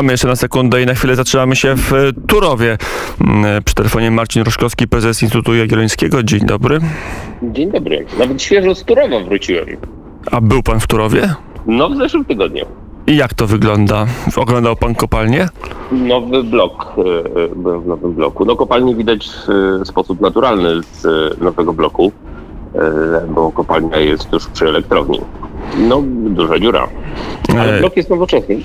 A 0.00 0.02
my 0.02 0.12
jeszcze 0.12 0.28
na 0.28 0.36
sekundę 0.36 0.82
i 0.82 0.86
na 0.86 0.94
chwilę 0.94 1.16
zatrzymamy 1.16 1.56
się 1.56 1.74
w 1.76 1.92
Turowie. 2.26 2.78
Mm, 3.20 3.62
Przy 3.64 3.74
telefonie 3.74 4.10
Marcin 4.10 4.42
Roszkowski, 4.42 4.88
prezes 4.88 5.22
Instytutu 5.22 5.54
Jagiellońskiego. 5.54 6.22
Dzień 6.22 6.40
dobry. 6.40 6.78
Dzień 7.42 7.70
dobry. 7.72 8.06
Nawet 8.18 8.42
świeżo 8.42 8.74
z 8.74 8.84
Turowa 8.84 9.20
wróciłem. 9.20 9.66
A 10.30 10.40
był 10.40 10.62
pan 10.62 10.80
w 10.80 10.86
Turowie? 10.86 11.34
No 11.66 11.90
w 11.90 11.96
zeszłym 11.96 12.24
tygodniu. 12.24 12.64
I 13.06 13.16
jak 13.16 13.34
to 13.34 13.46
wygląda? 13.46 14.06
Oglądał 14.36 14.76
pan 14.76 14.94
kopalnię? 14.94 15.48
Nowy 15.92 16.44
blok. 16.44 16.86
e, 16.98 17.00
e, 17.42 17.48
Byłem 17.56 17.80
w 17.80 17.86
nowym 17.86 18.12
bloku. 18.12 18.44
No 18.44 18.56
kopalnię 18.56 18.94
widać 18.94 19.30
w 19.82 19.88
sposób 19.88 20.20
naturalny 20.20 20.82
z 20.92 21.06
e, 21.06 21.44
nowego 21.44 21.72
bloku, 21.72 22.12
e, 22.74 22.80
bo 23.34 23.52
kopalnia 23.52 23.96
jest 23.98 24.30
tuż 24.30 24.46
przy 24.48 24.68
elektrowni. 24.68 25.20
No, 25.78 26.02
duża 26.06 26.58
dziura. 26.58 26.88
Ale 27.58 27.76
E, 27.76 27.80
blok 27.80 27.96
jest 27.96 28.10
nowoczesny. 28.10 28.56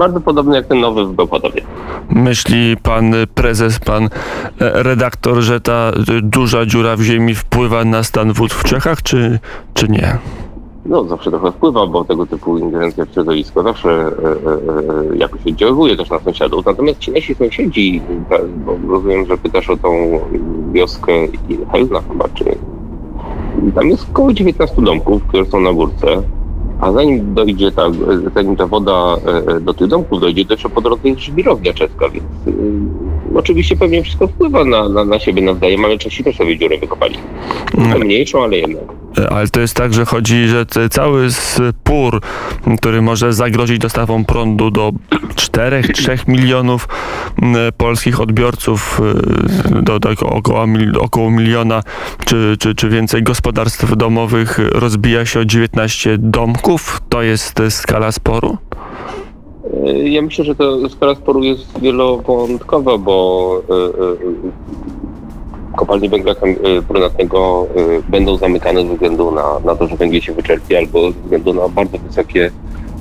Bardzo 0.00 0.20
podobny 0.20 0.56
jak 0.56 0.66
ten 0.66 0.80
nowy 0.80 1.04
w 1.04 1.12
Bełchatowie. 1.12 1.62
Myśli 2.10 2.76
pan 2.82 3.14
prezes, 3.34 3.78
pan 3.78 4.04
e, 4.04 4.08
redaktor, 4.82 5.40
że 5.40 5.60
ta 5.60 5.72
e, 5.72 5.92
duża 6.22 6.66
dziura 6.66 6.96
w 6.96 7.02
ziemi 7.02 7.34
wpływa 7.34 7.84
na 7.84 8.02
stan 8.02 8.32
wód 8.32 8.52
w 8.52 8.64
Czechach, 8.64 9.02
czy, 9.02 9.38
czy 9.74 9.88
nie? 9.88 10.18
No, 10.86 11.04
zawsze 11.04 11.30
trochę 11.30 11.52
wpływa, 11.52 11.86
bo 11.86 12.04
tego 12.04 12.26
typu 12.26 12.58
ingerencja 12.58 13.04
w 13.04 13.12
środowisko 13.12 13.62
zawsze 13.62 13.90
e, 13.90 14.02
e, 14.02 15.12
e, 15.12 15.16
jakoś 15.16 15.46
oddziaływuje 15.46 15.96
też 15.96 16.10
na 16.10 16.18
sąsiadów. 16.18 16.66
Natomiast 16.66 16.98
ci 16.98 17.12
nasi 17.12 17.34
sąsiedzi, 17.34 18.02
bo 18.66 18.76
rozumiem, 18.88 19.26
że 19.26 19.38
pytasz 19.38 19.70
o 19.70 19.76
tą 19.76 20.20
wioskę 20.72 21.12
Helna 21.72 22.00
chyba, 22.08 22.28
czy 22.34 22.44
tam 23.74 23.88
jest 23.88 24.06
około 24.10 24.32
19 24.32 24.82
domków, 24.82 25.22
które 25.28 25.44
są 25.44 25.60
na 25.60 25.72
górce, 25.72 26.06
a 26.80 26.92
zanim 26.92 27.34
dojdzie 27.34 27.72
ta, 27.72 27.82
zanim 28.34 28.56
ta 28.56 28.66
woda 28.66 29.16
e, 29.56 29.60
do 29.60 29.74
tych 29.74 29.86
domków 29.86 30.20
dojdzie, 30.20 30.44
to 30.44 30.54
jeszcze 30.54 30.68
po 30.68 30.80
drodze 30.80 31.08
jest 31.08 31.20
żwirownia 31.20 31.72
czeska, 31.72 32.08
więc 32.08 32.24
y, 32.46 32.52
oczywiście 33.34 33.76
pewnie 33.76 34.02
wszystko 34.02 34.26
wpływa 34.26 34.64
na, 34.64 34.88
na, 34.88 35.04
na 35.04 35.18
siebie 35.18 35.42
nawzajem, 35.42 35.84
ale 35.84 35.98
Czesi 35.98 36.24
też 36.24 36.36
sobie 36.36 36.58
dziurę 36.58 36.78
wykopali. 36.78 37.16
Trochę 37.70 37.98
mniejszą, 37.98 38.42
ale 38.42 38.56
jednak. 38.56 38.84
Ale 39.30 39.48
to 39.48 39.60
jest 39.60 39.76
tak, 39.76 39.94
że 39.94 40.04
chodzi, 40.04 40.48
że 40.48 40.66
cały 40.90 41.30
spór, 41.30 42.20
który 42.80 43.02
może 43.02 43.32
zagrozić 43.32 43.78
dostawą 43.78 44.24
prądu 44.24 44.70
do 44.70 44.92
4-3 45.34 46.18
milionów 46.28 46.88
polskich 47.76 48.20
odbiorców, 48.20 49.00
e, 49.70 49.82
do, 49.82 49.98
do 49.98 50.10
około, 50.10 50.66
około 51.00 51.30
miliona 51.30 51.82
czy, 52.24 52.56
czy, 52.58 52.74
czy 52.74 52.88
więcej 52.88 53.22
gospodarstw 53.22 53.96
domowych, 53.96 54.58
rozbija 54.72 55.26
się 55.26 55.40
o 55.40 55.44
19 55.44 56.18
domków. 56.18 57.00
To 57.08 57.22
jest 57.22 57.62
skala 57.68 58.12
sporu? 58.12 58.56
Ja 60.04 60.22
myślę, 60.22 60.44
że 60.44 60.54
to 60.54 60.88
skala 60.88 61.14
sporu 61.14 61.44
jest 61.44 61.80
wielowątkowa, 61.80 62.98
bo 62.98 63.62
e, 63.70 63.74
e, 63.74 64.79
kopalnie 65.80 66.08
węgla 66.08 66.32
e, 66.32 66.82
brunatnego 66.82 67.66
e, 67.76 68.10
będą 68.10 68.36
zamykane 68.36 68.82
ze 68.86 68.92
względu 68.92 69.30
na, 69.32 69.42
na 69.64 69.74
to, 69.74 69.86
że 69.86 69.96
węgiel 69.96 70.20
się 70.20 70.32
wyczerpie, 70.32 70.78
albo 70.78 71.12
ze 71.12 71.20
względu 71.20 71.52
na 71.54 71.68
bardzo 71.68 71.98
wysokie 71.98 72.50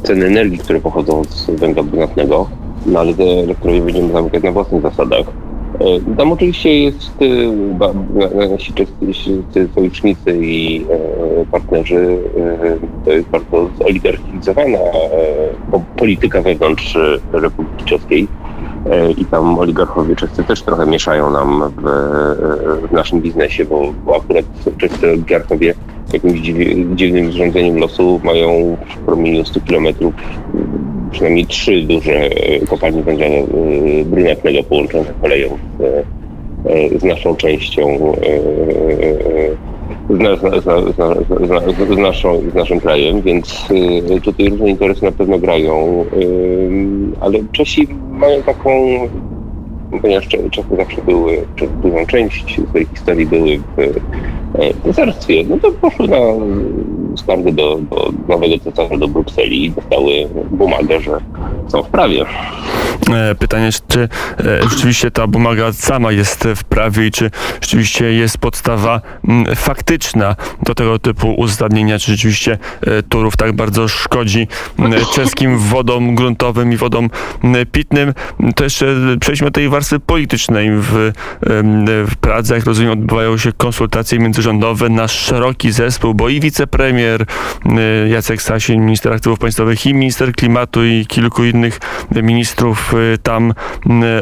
ceny 0.04 0.26
energii, 0.26 0.58
które 0.58 0.80
pochodzą 0.80 1.24
z 1.30 1.50
węgla 1.50 1.84
brunatnego. 1.84 2.50
No 2.86 3.00
ale 3.00 3.14
te 3.14 3.24
elektrownie 3.24 3.82
będziemy 3.82 4.14
zamykać 4.14 4.44
na 4.44 4.52
własnych 4.52 4.82
zasadach. 4.82 5.26
E, 5.80 6.16
Tam 6.18 6.32
oczywiście 6.32 6.80
jest 6.80 7.12
nasi 8.50 8.74
sojusznicy 9.76 10.38
i 10.42 10.86
partnerzy. 11.52 12.18
To 13.06 13.12
jest 13.12 13.28
bardzo 13.28 13.70
zoligarchizowana 13.80 14.78
po- 15.72 15.82
polityka 15.98 16.42
wewnątrz 16.42 16.98
Republiki 17.34 17.86
Czeskiej. 17.86 18.28
E, 18.86 19.12
I 19.12 19.26
tam 19.26 19.60
oligarchowie 19.60 20.16
czescy 20.16 20.44
też 20.44 20.62
trochę 20.62 20.86
mieszają 20.86 21.32
nam 21.32 21.72
w, 21.78 21.88
e, 21.88 22.88
w 22.88 22.92
naszym 22.92 23.22
biznesie, 23.22 23.66
bo, 23.66 23.94
bo 24.06 24.16
akurat 24.16 24.46
czescy 24.78 25.08
oligarchowie 25.08 25.74
jakimś 26.14 26.40
dziwnym 26.96 27.32
zrządzeniem 27.32 27.78
losu 27.78 28.22
mają 28.24 28.78
w 28.90 28.98
promieniu 28.98 29.46
100 29.46 29.60
kilometrów 29.62 30.14
przynajmniej 31.12 31.46
trzy 31.46 31.82
duże 31.82 32.14
e, 32.14 32.66
kopalnie 32.68 33.04
węgla 33.04 33.26
brunatnego 34.06 34.64
połączone 34.64 35.14
koleją 35.22 35.58
z, 35.80 37.02
z 37.02 37.04
naszą 37.04 37.36
częścią, 37.36 38.14
z, 40.10 40.20
na, 40.20 40.36
z, 40.36 40.42
na- 40.44 40.62
z, 40.62 40.66
na- 40.66 40.82
z, 40.82 40.98
na- 40.98 41.16
z, 41.46 41.50
na- 41.50 41.96
z, 41.96 41.98
naszą, 41.98 42.42
z 42.52 42.54
naszym 42.54 42.80
krajem, 42.80 43.22
więc 43.22 43.68
e, 44.16 44.22
tutaj 44.22 44.50
różne 44.50 44.70
interesy 44.70 45.06
na 45.06 45.12
pewno 45.12 45.40
grają, 45.40 46.06
e, 46.14 46.16
ale 47.20 47.40
Czesi 47.52 47.88
mają 48.12 48.44
taką, 48.44 48.70
ponieważ 50.02 50.28
Cze- 50.28 50.50
Czechy 50.50 50.76
zawsze 50.76 51.02
były, 51.02 51.46
czy 51.56 51.68
dużą 51.68 52.06
część 52.06 52.62
swojej 52.70 52.88
historii 52.88 53.26
były 53.26 53.60
w 53.78 53.80
e, 54.60 54.74
cesarstwie, 54.84 55.44
no 55.50 55.58
to 55.60 55.72
poszły 55.72 56.08
na 56.08 56.18
skargę 57.18 57.52
do, 57.52 57.80
do 57.92 58.12
nowego 58.28 58.60
cesarza 58.60 58.98
do 58.98 59.08
Brukseli 59.08 59.66
i 59.66 59.72
dostały 59.72 60.12
bumagę, 60.52 61.02
że 61.02 61.12
są 61.68 61.84
w 61.84 61.90
prawie. 61.90 62.26
E, 63.14 63.36
Pytanie 63.36 63.70
czy 63.88 64.00
e, 64.40 64.70
rzeczywiście 64.70 65.12
ta 65.12 65.28
bumaga 65.28 65.74
sama 65.74 66.12
jest 66.12 66.48
w 66.56 66.64
prawie 66.64 67.08
i 67.08 67.12
czy 67.12 67.32
rzeczywiście 67.62 68.14
jest 68.14 68.38
podstawa 68.38 69.02
m, 69.28 69.46
faktyczna 69.56 70.36
do 70.64 70.76
tego 70.76 71.00
typu 71.00 71.34
uzasadnienia, 71.34 72.00
czy 72.00 72.12
rzeczywiście 72.12 72.58
e, 72.82 73.04
Turów 73.04 73.38
tak 73.38 73.54
bardzo 73.54 73.88
szkodzi 73.88 74.48
m, 74.80 74.94
czeskim 75.14 75.58
wodom 75.70 76.16
gruntowym 76.16 76.74
i 76.74 76.78
wodom 76.78 77.10
m, 77.44 77.56
pitnym. 77.72 78.14
To 78.56 78.64
jeszcze 78.64 78.96
przejdźmy 79.20 79.48
do 79.48 79.52
tej 79.52 79.70
warstwy 79.70 80.00
politycznej. 80.00 80.70
W, 80.72 81.12
w 82.08 82.16
Pradze, 82.22 82.56
jak 82.56 82.66
rozumiem, 82.66 82.92
odbywają 82.92 83.38
się 83.38 83.52
konsultacje 83.52 84.20
międzyrządowe 84.20 84.90
na 84.90 85.08
szeroki 85.08 85.72
zespół, 85.72 86.14
bo 86.14 86.30
i 86.30 86.40
wicepremier 86.40 87.26
Jacek 88.10 88.42
Sasin, 88.42 88.86
minister 88.86 89.14
aktywów 89.14 89.40
państwowych 89.40 89.86
i 89.86 89.94
minister 89.94 90.34
klimatu 90.34 90.86
i 90.86 91.06
kilku 91.06 91.44
innych 91.44 91.80
ministrów 92.12 92.94
tam 93.24 93.52
y, 93.52 93.54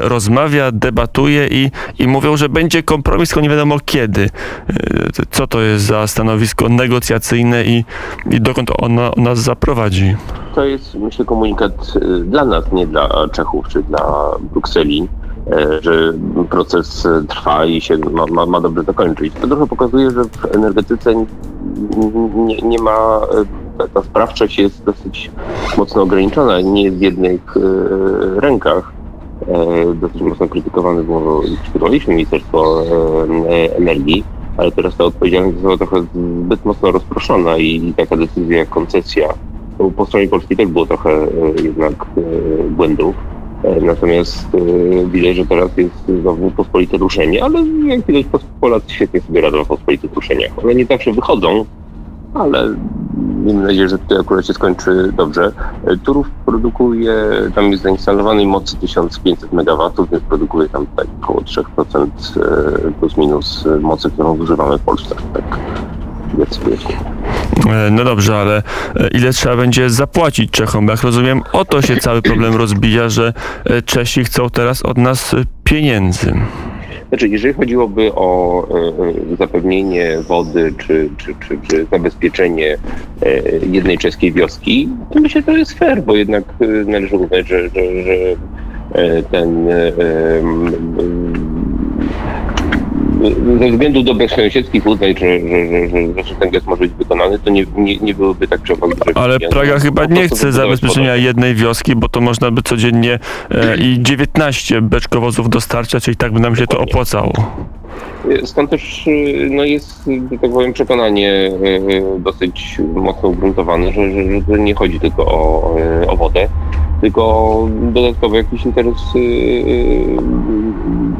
rozmawia, 0.01 0.71
debatuje 0.71 1.47
i, 1.47 1.71
i 1.99 2.07
mówią, 2.07 2.37
że 2.37 2.49
będzie 2.49 2.83
kompromis, 2.83 3.29
tylko 3.29 3.41
nie 3.41 3.49
wiadomo 3.49 3.77
kiedy. 3.85 4.21
Y, 4.21 5.25
Co 5.31 5.47
to 5.47 5.61
jest 5.61 5.85
za 5.85 6.07
stanowisko 6.07 6.69
negocjacyjne 6.69 7.65
i, 7.65 7.85
i 8.31 8.41
dokąd 8.41 8.71
ona 8.81 9.11
nas 9.17 9.39
zaprowadzi? 9.39 10.15
To 10.55 10.65
jest, 10.65 10.95
myślę, 10.95 11.25
komunikat 11.25 11.93
y, 11.95 12.23
dla 12.23 12.45
nas, 12.45 12.71
nie 12.71 12.87
dla 12.87 13.09
Czechów 13.31 13.67
czy 13.67 13.83
dla 13.83 14.31
Brukseli, 14.51 15.07
e, 15.51 15.81
że 15.81 16.13
proces 16.49 17.07
trwa 17.27 17.65
i 17.65 17.81
się 17.81 17.97
ma, 17.97 18.25
ma, 18.31 18.45
ma 18.45 18.61
dobrze 18.61 18.83
zakończyć. 18.83 19.33
To 19.41 19.47
trochę 19.47 19.67
pokazuje, 19.67 20.11
że 20.11 20.23
w 20.23 20.55
energetyce 20.55 21.15
nie, 22.35 22.57
nie 22.57 22.79
ma, 22.79 23.21
ta- 23.77 23.87
ta 23.87 24.01
sprawczość 24.03 24.59
jest 24.59 24.83
dosyć 24.83 25.31
mocno 25.77 26.01
ograniczona, 26.01 26.61
nie 26.61 26.83
jest 26.83 26.97
w 26.97 27.01
jednych 27.01 27.57
e, 27.57 28.39
rękach. 28.39 28.91
E, 29.47 29.93
Dosyć 29.93 30.21
mocno 30.21 30.47
krytykowany 30.47 31.03
było, 31.03 31.41
krytykowaliśmy 31.63 32.13
Ministerstwo 32.13 32.83
e, 33.49 33.77
Energii, 33.77 34.23
ale 34.57 34.71
teraz 34.71 34.95
ta 34.97 35.03
odpowiedzialność 35.03 35.55
została 35.55 35.77
trochę 35.77 36.01
zbyt 36.15 36.65
mocno 36.65 36.91
rozproszona 36.91 37.57
i, 37.57 37.65
i 37.87 37.93
taka 37.93 38.17
decyzja 38.17 38.65
koncesja 38.65 39.27
bo 39.77 39.91
po 39.91 40.05
stronie 40.05 40.27
polskiej 40.27 40.57
też 40.57 40.67
było 40.67 40.85
trochę 40.85 41.09
e, 41.09 41.27
jednak 41.63 41.93
e, 42.17 42.69
błędów. 42.69 43.15
E, 43.63 43.81
Natomiast 43.81 44.47
widać, 45.11 45.35
że 45.35 45.45
teraz 45.45 45.77
jest 45.77 45.93
znowu 46.21 46.51
pospolite 46.51 46.97
ruszenie, 46.97 47.43
ale 47.43 47.59
jak 47.85 48.05
widać 48.05 48.25
Polacy 48.61 48.85
świetnie 48.93 49.21
sobie 49.21 49.41
radzą 49.41 49.63
w 49.63 49.67
pospolitych 49.67 50.13
ruszeniach. 50.13 50.51
One 50.63 50.75
nie 50.75 50.85
zawsze 50.85 51.11
wychodzą, 51.13 51.65
ale 52.33 52.75
miejmy 53.47 53.63
nadzieję, 53.63 53.89
że 53.89 53.97
tutaj 53.97 54.19
akurat 54.19 54.45
się 54.45 54.53
skończy 54.53 55.11
dobrze. 55.17 55.51
E, 55.87 55.97
Turów 55.97 56.29
produkuje, 56.45 57.13
tam 57.55 57.71
jest 57.71 57.83
zainstalowanej 57.83 58.47
mocy 58.47 58.77
1500 58.77 59.53
MW, 59.53 59.91
więc 60.11 60.23
produkuje 60.23 60.69
tam 60.69 60.85
tak 60.95 61.07
około 61.21 61.41
3% 61.41 62.07
e, 62.87 62.91
plus 62.99 63.17
minus 63.17 63.65
mocy, 63.81 64.11
którą 64.11 64.37
zużywamy 64.37 64.77
w 64.77 64.81
Polsce. 64.81 65.15
Tak. 65.33 65.59
E, 67.69 67.91
No 67.91 68.03
dobrze, 68.03 68.37
ale 68.37 68.63
ile 69.11 69.33
trzeba 69.33 69.55
będzie 69.55 69.89
zapłacić 69.89 70.51
Czechom? 70.51 70.87
Jak 70.87 71.03
rozumiem, 71.03 71.41
o 71.53 71.65
to 71.65 71.81
się 71.81 71.97
cały 71.97 72.21
problem 72.21 72.55
rozbija, 72.55 73.09
że 73.09 73.33
Czesi 73.85 74.23
chcą 74.23 74.49
teraz 74.49 74.81
od 74.85 74.97
nas 74.97 75.35
pieniędzy. 75.63 76.33
Znaczy, 77.09 77.27
jeżeli 77.27 77.53
chodziłoby 77.53 78.11
o 78.15 78.63
e, 78.69 79.33
e, 79.33 79.35
zapewnienie 79.39 80.17
wody 80.27 80.73
czy, 80.77 81.09
czy, 81.17 81.35
czy, 81.47 81.57
czy 81.67 81.85
zabezpieczenie 81.91 82.77
e, 83.21 83.41
jednej 83.71 83.97
czeskiej 83.97 84.33
wioski, 84.33 84.89
to 85.13 85.19
myślę, 85.19 85.41
że 85.41 85.45
to 85.45 85.57
jest 85.57 85.73
fair, 85.73 86.03
bo 86.03 86.15
jednak 86.15 86.43
należy 86.85 87.17
uznać, 87.17 87.47
że, 87.47 87.69
że, 87.69 88.03
że 88.03 88.35
ten 89.31 89.67
ze 93.59 93.71
względu 93.71 94.03
do 94.03 94.15
bezsąsiedzkich 94.15 94.85
uznań, 94.85 95.13
że, 95.17 95.39
że, 95.39 95.89
że, 95.89 96.23
że, 96.23 96.35
ten 96.35 96.49
gest 96.49 96.67
może 96.67 96.79
być 96.79 96.93
wykonany, 96.93 97.39
to 97.39 97.49
nie, 97.49 97.65
nie, 97.77 97.97
nie 97.97 98.13
byłyby 98.13 98.47
tak 98.47 98.67
że... 98.67 98.73
Ale 99.15 99.39
Praga 99.39 99.79
chyba 99.79 100.05
nie 100.05 100.27
chce 100.27 100.51
zabezpieczenia 100.51 101.15
jednej 101.15 101.55
wioski, 101.55 101.95
bo 101.95 102.09
to 102.09 102.21
można 102.21 102.51
by 102.51 102.61
codziennie 102.61 103.19
e, 103.51 103.77
i 103.87 103.97
19 104.01 104.81
beczkowozów 104.81 105.49
dostarczać 105.49 106.07
i 106.07 106.15
tak 106.15 106.33
by 106.33 106.39
nam 106.39 106.55
się 106.55 106.67
to 106.67 106.79
opłacało. 106.79 107.33
Stąd 108.43 108.69
też 108.69 109.07
y, 109.07 109.47
no 109.51 109.63
jest, 109.63 110.09
tak 110.41 110.51
powiem, 110.51 110.73
przekonanie 110.73 111.51
y, 111.89 112.19
dosyć 112.19 112.77
mocno 112.95 113.29
ugruntowane, 113.29 113.91
że, 113.91 114.11
że, 114.11 114.23
że 114.49 114.59
nie 114.59 114.75
chodzi 114.75 114.99
tylko 114.99 115.25
o, 115.25 115.75
y, 116.03 116.07
o 116.07 116.17
wodę, 116.17 116.47
tylko 117.01 117.53
dodatkowy 117.81 118.37
jakiś 118.37 118.65
interes 118.65 118.97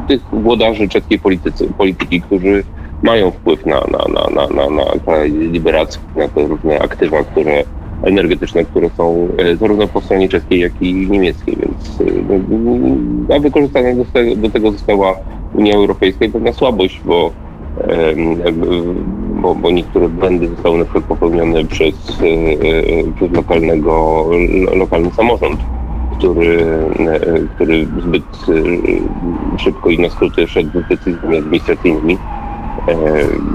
tych 0.08 0.22
włodarzy 0.32 0.88
czeskiej 0.88 1.18
politycy, 1.18 1.68
polityki, 1.76 2.22
którzy 2.22 2.64
mają 3.02 3.30
wpływ 3.30 3.66
na, 3.66 3.80
na, 3.80 4.04
na, 4.14 4.30
na, 4.30 4.48
na, 4.54 4.70
na 4.70 4.84
te 5.06 5.28
liberacje, 5.28 6.00
na 6.16 6.28
te 6.28 6.46
różne 6.48 6.78
aktywa, 6.78 7.24
które 7.24 7.64
energetyczne, 8.02 8.64
które 8.64 8.90
są 8.90 9.28
e, 9.38 9.56
zarówno 9.56 9.88
po 9.88 10.00
stronie 10.00 10.28
czeskiej, 10.28 10.60
jak 10.60 10.82
i 10.82 10.94
niemieckiej, 11.10 11.56
więc 11.56 11.98
no, 13.28 13.34
a 13.36 13.38
wykorzystana 13.38 13.94
do, 13.94 14.04
te- 14.04 14.36
do 14.36 14.50
tego 14.50 14.72
została 14.72 15.16
Unia 15.52 15.74
Europejska 15.74 16.24
i 16.24 16.30
pewna 16.30 16.52
słabość, 16.52 17.00
bo, 17.04 17.32
bo, 19.42 19.54
bo 19.54 19.70
niektóre 19.70 20.08
błędy 20.08 20.48
zostały 20.48 20.78
na 20.78 20.84
przykład 20.84 21.04
popełnione 21.04 21.64
przez, 21.64 22.20
e, 22.20 22.24
e, 23.08 23.12
przez 23.16 23.32
lokalnego, 23.32 24.24
lo- 24.64 24.74
lokalny 24.74 25.10
samorząd, 25.10 25.60
który, 26.18 26.64
e, 26.98 27.40
który 27.54 27.86
zbyt 28.02 28.24
e, 29.54 29.58
szybko 29.58 29.90
i 29.90 29.98
na 29.98 30.10
skróty 30.10 30.48
szedł 30.48 30.70
z 30.80 30.88
decyzjami 30.88 31.38
administracyjnymi. 31.38 32.18
E, 32.88 32.94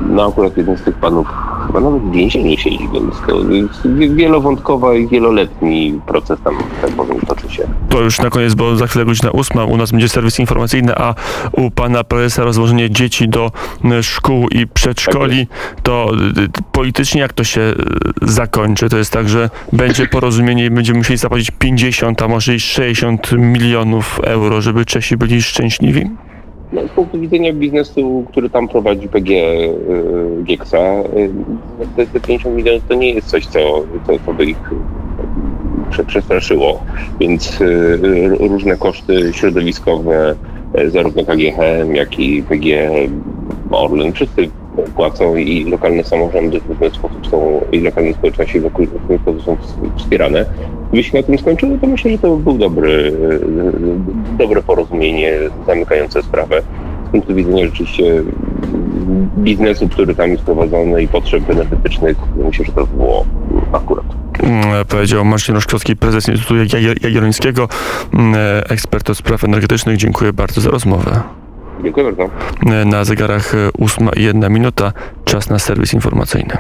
No 0.10 0.28
akurat 0.28 0.58
jeden 0.58 0.78
z 0.78 0.84
tych 0.84 0.96
panów 0.96 1.28
chyba 1.68 1.80
nawet 1.80 2.02
w 2.04 2.12
więzieniu 2.12 2.58
siedzi, 2.58 2.90
więc 2.94 3.16
to 3.28 3.54
jest 3.54 3.88
wielowątkowa 4.16 4.96
i 4.96 5.08
wieloletni 5.08 6.02
proces 6.06 6.40
tam, 6.44 6.54
tak 6.82 6.92
powiem, 6.92 7.18
się. 7.54 7.64
To 7.90 8.02
już 8.02 8.20
na 8.20 8.30
koniec, 8.30 8.56
bo 8.56 8.76
za 8.76 8.88
chwilę 8.88 9.06
godzina 9.06 9.32
ósma, 9.32 9.66
u 9.66 9.78
nas 9.78 9.92
będzie 9.92 10.10
serwis 10.10 10.40
informacyjny, 10.40 10.96
a 10.96 11.16
u 11.52 11.72
pana 11.72 12.04
prezesa 12.04 12.44
rozłożenie 12.44 12.90
dzieci 12.90 13.30
do 13.30 13.52
m, 13.84 14.04
szkół 14.04 14.48
i 14.48 14.68
przedszkoli, 14.68 15.48
to 15.84 16.12
y, 16.38 16.42
y, 16.42 16.48
politycznie 16.72 17.22
jak 17.22 17.34
to 17.34 17.44
się 17.44 17.62
y, 17.62 17.76
zakończy? 18.22 18.90
To 18.90 18.98
jest 18.98 19.12
tak, 19.12 19.30
że 19.30 19.50
będzie 19.74 20.08
porozumienie 20.08 20.66
i 20.66 20.70
będziemy 20.70 20.98
musieli 20.98 21.18
zapłacić 21.18 21.52
50, 21.52 22.22
a 22.22 22.28
może 22.28 22.56
i 22.56 22.60
60 22.60 23.32
milionów 23.32 24.20
euro, 24.24 24.62
żeby 24.62 24.86
Czesi 24.86 25.18
byli 25.18 25.42
szczęśliwi? 25.42 26.10
No, 26.74 26.88
z 26.88 26.92
punktu 26.92 27.20
widzenia 27.20 27.54
biznesu, 27.54 28.26
który 28.32 28.50
tam 28.50 28.68
prowadzi 28.68 29.08
PG 29.08 29.34
Gieksa, 30.44 30.78
te, 31.96 32.08
te 32.08 32.20
50 32.20 32.56
milionów 32.56 32.84
to 32.88 32.94
nie 32.94 33.14
jest 33.14 33.28
coś, 33.28 33.46
co, 33.46 33.60
co, 34.08 34.14
co 34.26 34.34
by 34.34 34.46
ich 34.46 34.58
przestraszyło. 36.04 36.84
Więc 37.20 37.62
y, 37.62 37.66
y, 37.66 38.48
różne 38.48 38.78
koszty 38.78 39.34
środowiskowe, 39.34 40.36
y, 40.80 40.90
zarówno 40.90 41.24
KGHM, 41.24 41.96
jak 41.96 42.20
i 42.20 42.44
PG 42.44 42.90
Orlen, 43.72 44.14
wszyscy 44.14 44.50
płacą 44.96 45.36
i 45.36 45.66
lokalne 45.66 46.04
samorządy 46.04 46.60
w 46.60 46.64
pewien 46.64 46.94
sposób 46.94 47.28
są, 47.28 47.62
i 47.72 47.80
lokalne 47.80 48.14
społeczności 48.14 48.60
w 48.60 48.72
pewien 48.72 49.20
sposób 49.22 49.44
są 49.44 49.58
wspierane. 49.98 50.46
Gdyby 50.88 51.04
się 51.04 51.18
na 51.18 51.24
tym 51.24 51.38
skończyło, 51.38 51.78
to 51.82 51.88
myślę, 51.88 52.12
że 52.12 52.18
to 52.18 52.36
był 52.36 52.58
dobry, 52.58 52.92
y, 52.92 54.38
dobre 54.38 54.62
porozumienie 54.62 55.34
zamykające 55.68 56.24
sprawę. 56.24 56.62
Z 57.08 57.12
punktu 57.12 57.36
widzenia 57.36 57.66
rzeczywiście 57.66 58.24
biznesu, 59.38 59.90
który 59.90 60.16
tam 60.16 60.32
jest 60.32 60.44
prowadzony 60.44 61.04
i 61.04 61.08
potrzeb 61.08 61.50
energetycznych, 61.50 62.18
myślę, 62.36 62.66
że 62.66 62.72
to 62.72 62.88
było 62.88 63.26
akurat. 63.72 64.03
Mm, 64.44 64.86
Powiedział 64.86 65.26
Marcin 65.26 65.56
Roszkowski, 65.56 65.96
prezes 65.96 66.28
Instytutu 66.28 66.56
Jagiel- 66.64 67.04
Jagiellońskiego, 67.04 67.68
mm, 68.14 68.36
ekspert 68.70 69.10
od 69.10 69.18
spraw 69.18 69.44
energetycznych. 69.44 69.98
Dziękuję 69.98 70.34
bardzo 70.34 70.62
za 70.62 70.70
rozmowę. 70.70 71.22
Dziękuję 71.84 72.06
bardzo. 72.12 72.30
Na 72.86 73.04
zegarach 73.04 73.54
8 73.80 74.10
i 74.16 74.24
1 74.24 74.54
minuta, 74.54 74.94
czas 75.26 75.50
na 75.50 75.60
serwis 75.60 75.94
informacyjny. 75.94 76.58